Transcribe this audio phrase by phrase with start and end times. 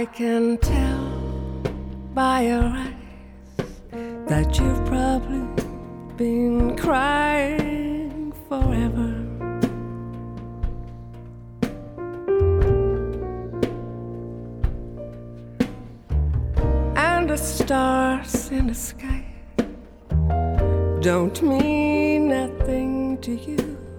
[0.00, 1.10] I can tell
[2.14, 2.94] by your eyes
[4.28, 5.44] that you've probably
[6.16, 9.10] been crying forever.
[16.96, 19.26] And the stars in the sky
[21.02, 23.89] don't mean nothing to you.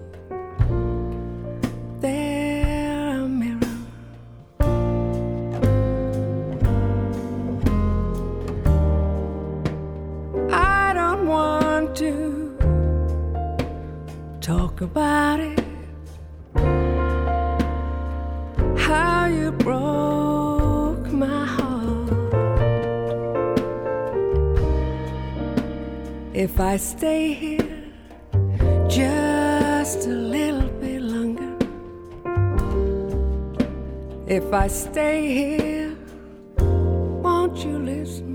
[14.82, 15.64] About it.
[18.76, 22.10] How you broke my heart.
[26.34, 27.82] If I stay here
[28.88, 31.56] just a little bit longer,
[34.26, 35.96] if I stay here,
[36.58, 38.31] won't you listen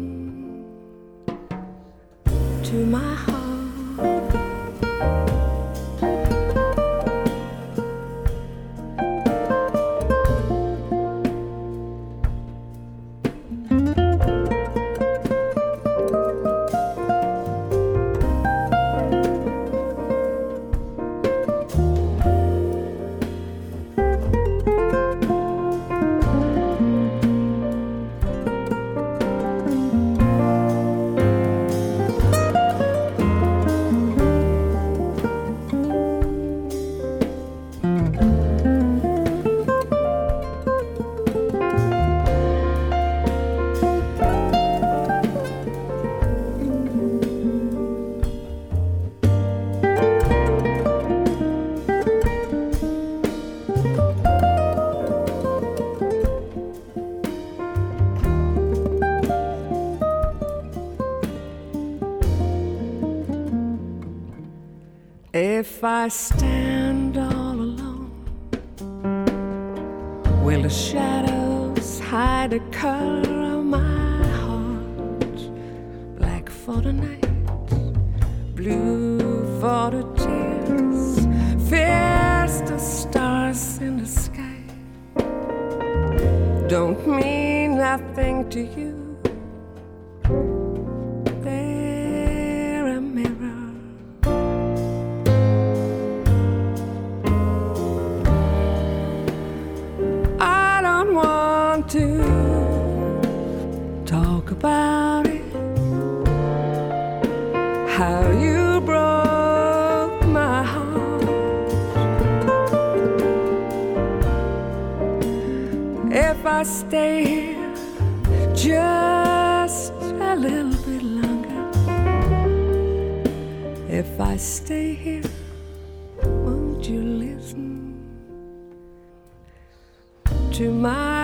[65.70, 68.10] If I stand all alone,
[70.44, 75.39] will the shadows hide the color of my heart?
[76.17, 77.30] Black for the night,
[78.55, 79.20] blue
[79.60, 81.28] for the tears,
[81.70, 84.64] fierce the stars in the sky.
[86.70, 88.96] Don't mean nothing to you.
[116.67, 117.73] Stay here
[118.54, 121.72] just a little bit longer,
[123.89, 125.23] if I stay here,
[126.23, 127.78] won't you listen?
[130.57, 131.17] to my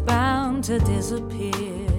[0.00, 1.95] bound to disappear.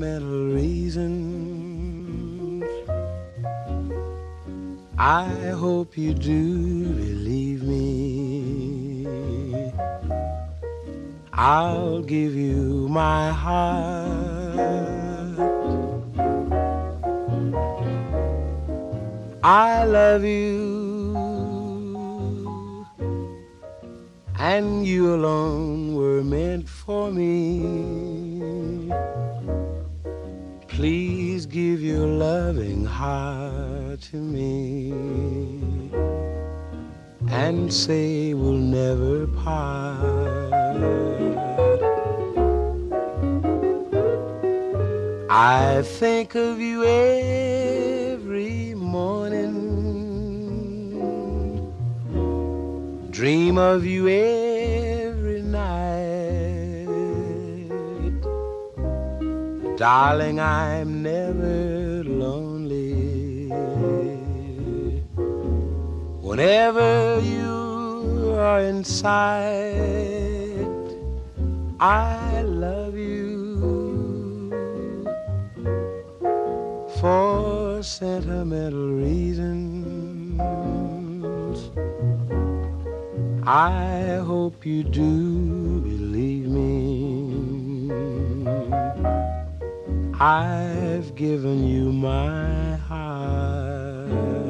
[0.00, 1.84] sentimental reasons.
[4.98, 5.28] I
[5.58, 9.06] hope you do believe me.
[11.32, 14.58] I'll give you my heart.
[19.42, 20.76] I love you,
[24.38, 27.89] and you alone were meant for me.
[31.50, 34.92] give your loving heart to me
[37.28, 40.52] and say we'll never part.
[45.28, 49.56] I think of you every morning,
[53.10, 54.49] dream of you every
[59.80, 63.48] Darling, I'm never lonely.
[66.20, 69.16] Whenever you are inside,
[71.80, 74.52] I love you
[77.00, 80.38] for sentimental reasons.
[83.46, 86.89] I hope you do believe me.
[90.22, 94.49] I've given you my heart.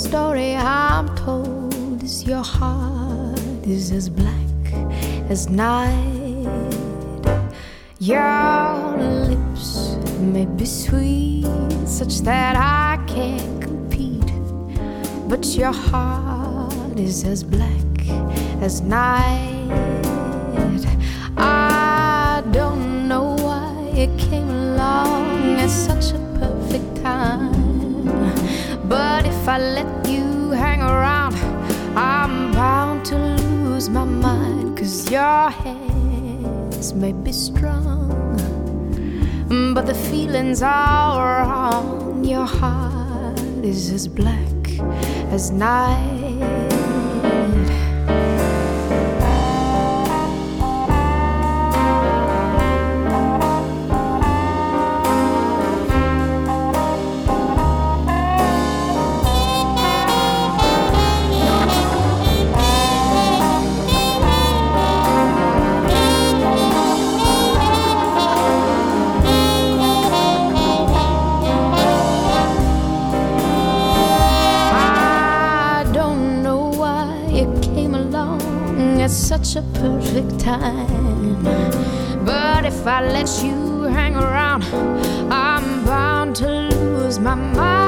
[0.00, 4.64] Story I'm told is your heart is as black
[5.28, 6.48] as night.
[7.98, 8.96] Your
[9.28, 11.44] lips may be sweet,
[11.84, 14.32] such that I can't compete,
[15.28, 17.98] but your heart is as black
[18.62, 19.68] as night.
[21.36, 27.49] I don't know why it came along at such a perfect time.
[29.50, 31.34] I let you hang around,
[31.96, 34.78] I'm bound to lose my mind.
[34.78, 38.36] Cause your hands may be strong,
[39.74, 42.24] but the feelings are wrong.
[42.24, 44.78] Your heart is as black
[45.32, 46.19] as night.
[79.10, 81.42] At such a perfect time.
[82.24, 84.62] But if I let you hang around,
[85.32, 87.80] I'm bound to lose my mind.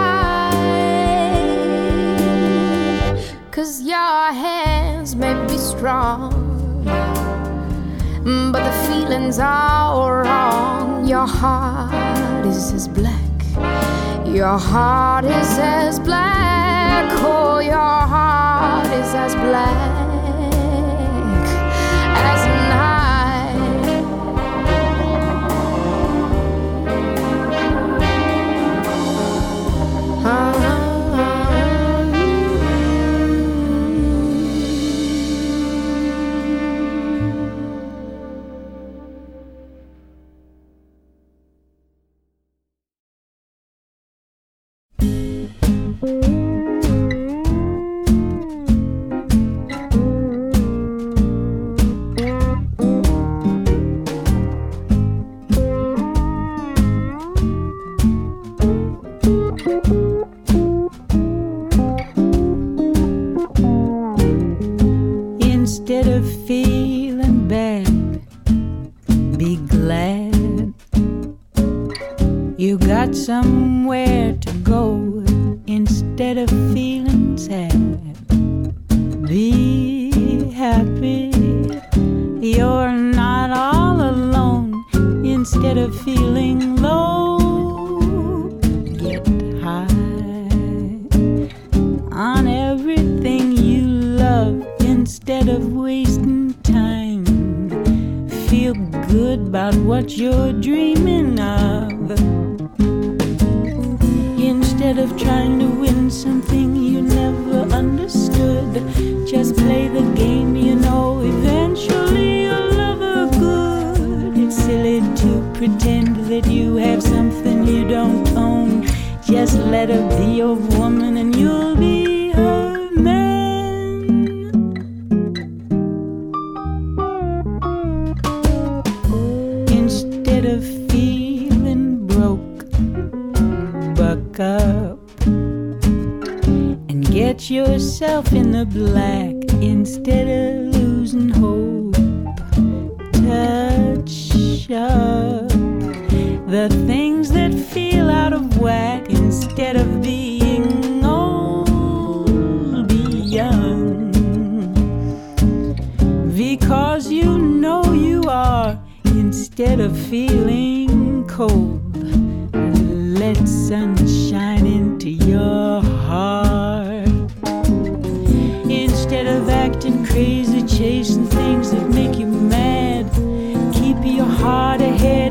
[3.53, 6.33] Cause your hands may be strong,
[8.53, 11.07] but the feelings are wrong.
[11.07, 13.31] Your heart is as black.
[14.27, 17.07] Your heart is as black.
[17.25, 20.22] Oh, your heart is as black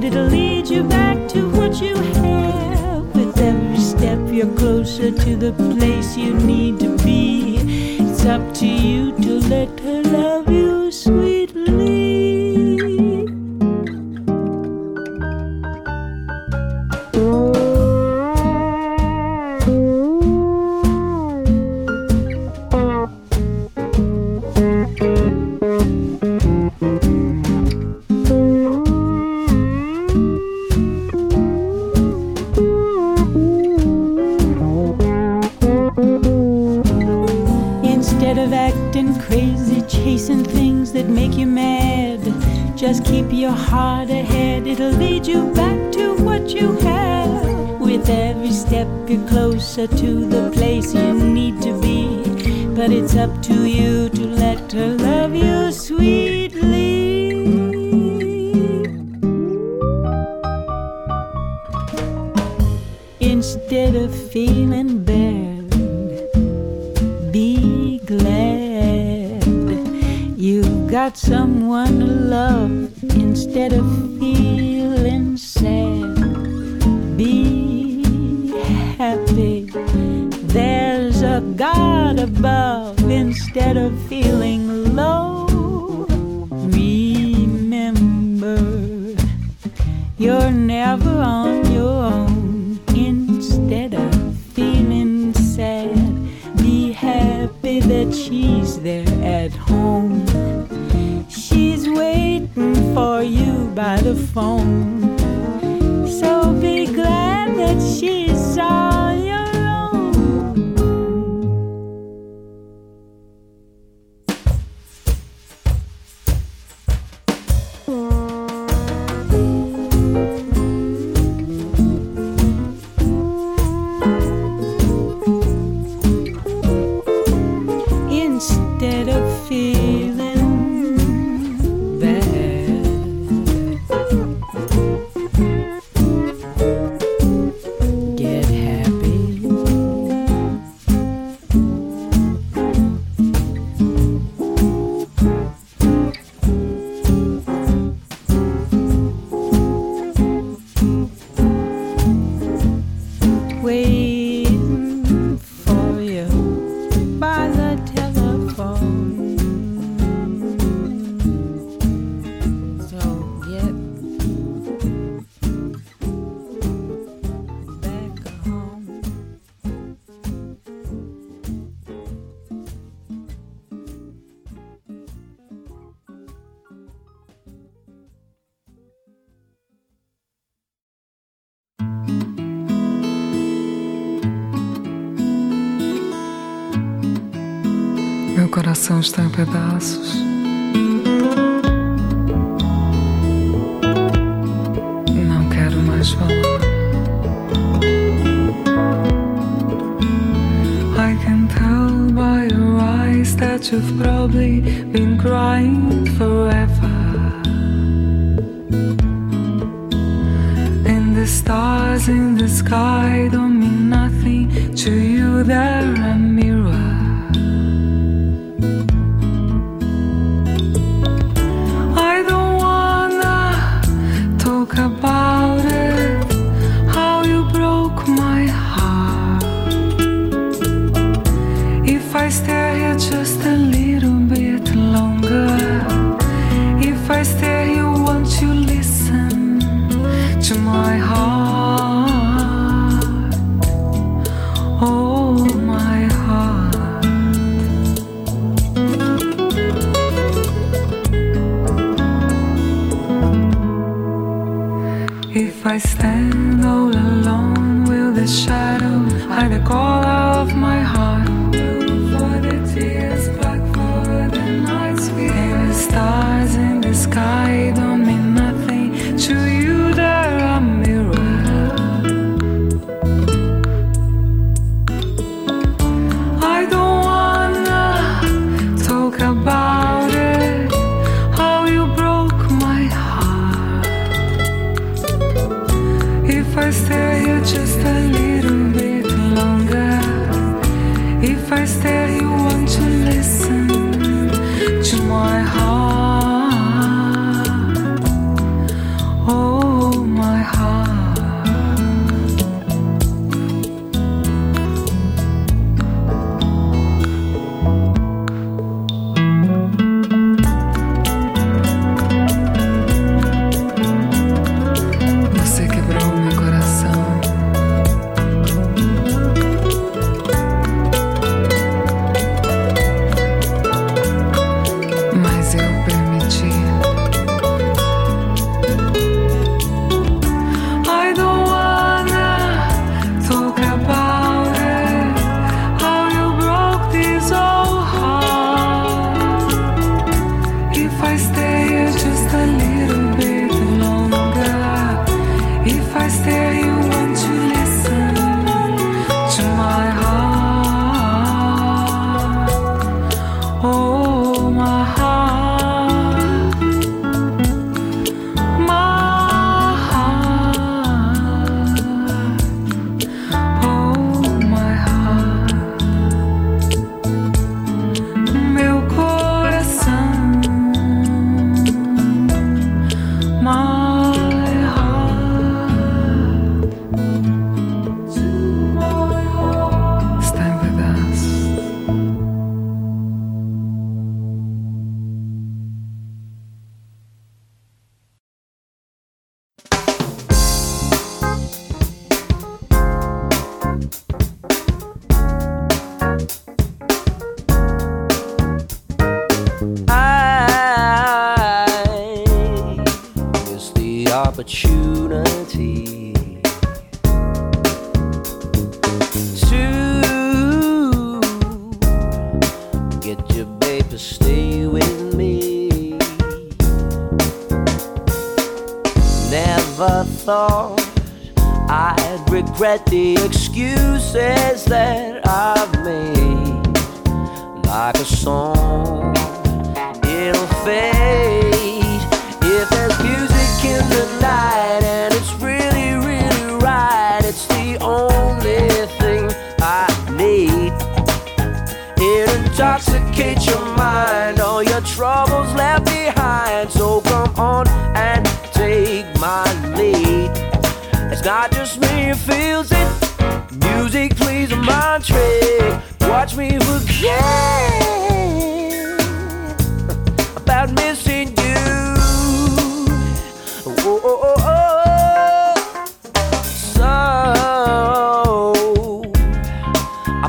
[0.04, 3.04] it'll lead you back to what you have.
[3.16, 7.58] With every step, you're closer to the place you need to be.
[8.00, 9.12] It's up to you
[52.82, 57.30] but it's up to you to let her love you sweetly.
[63.20, 65.70] Instead of feeling bad,
[67.32, 69.46] be glad
[70.36, 73.86] you've got someone to love instead of
[74.20, 75.11] feeling.
[82.22, 85.48] above instead of feeling low.
[86.70, 88.58] Remember,
[90.20, 92.80] you're never on your own.
[92.90, 95.96] Instead of feeling sad,
[96.58, 100.28] be happy that she's there at home.
[101.28, 105.01] She's waiting for you by the phone.
[188.82, 190.15] coração está em pedaços.
[195.28, 196.32] Não quero mais falar.
[200.98, 206.89] I can tell by your eyes that you've probably been crying forever.
[210.88, 215.81] In the stars in the sky don't mean nothing to you that
[420.26, 420.80] thought
[421.68, 426.78] I'd regret the excuses that I've made.
[427.66, 429.16] Like a song,
[430.06, 431.01] it'll fade.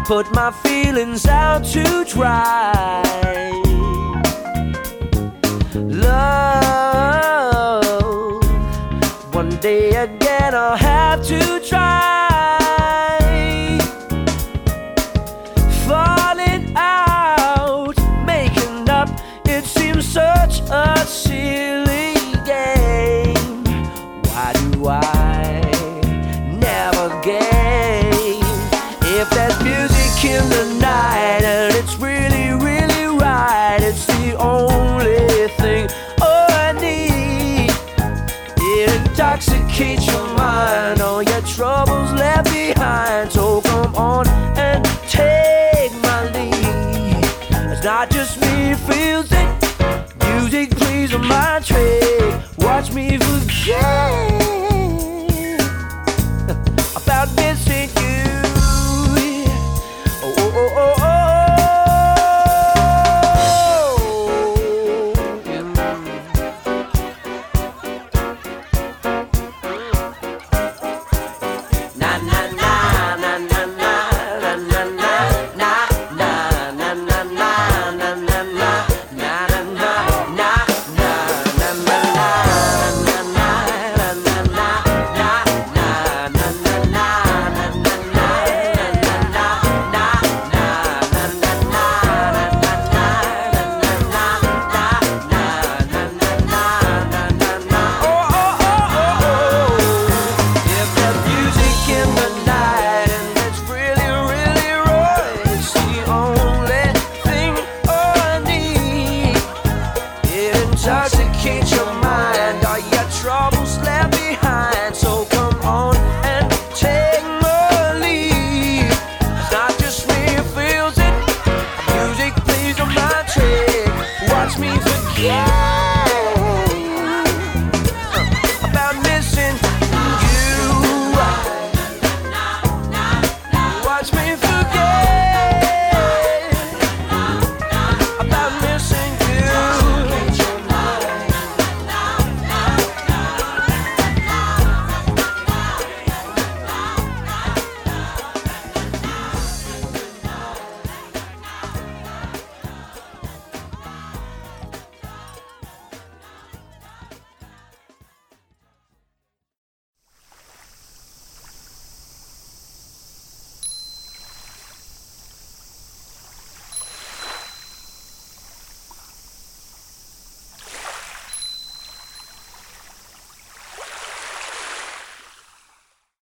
[0.05, 3.03] Put my feelings out to dry.
[5.75, 7.25] Love,
[9.33, 12.22] one day again I'll have to try.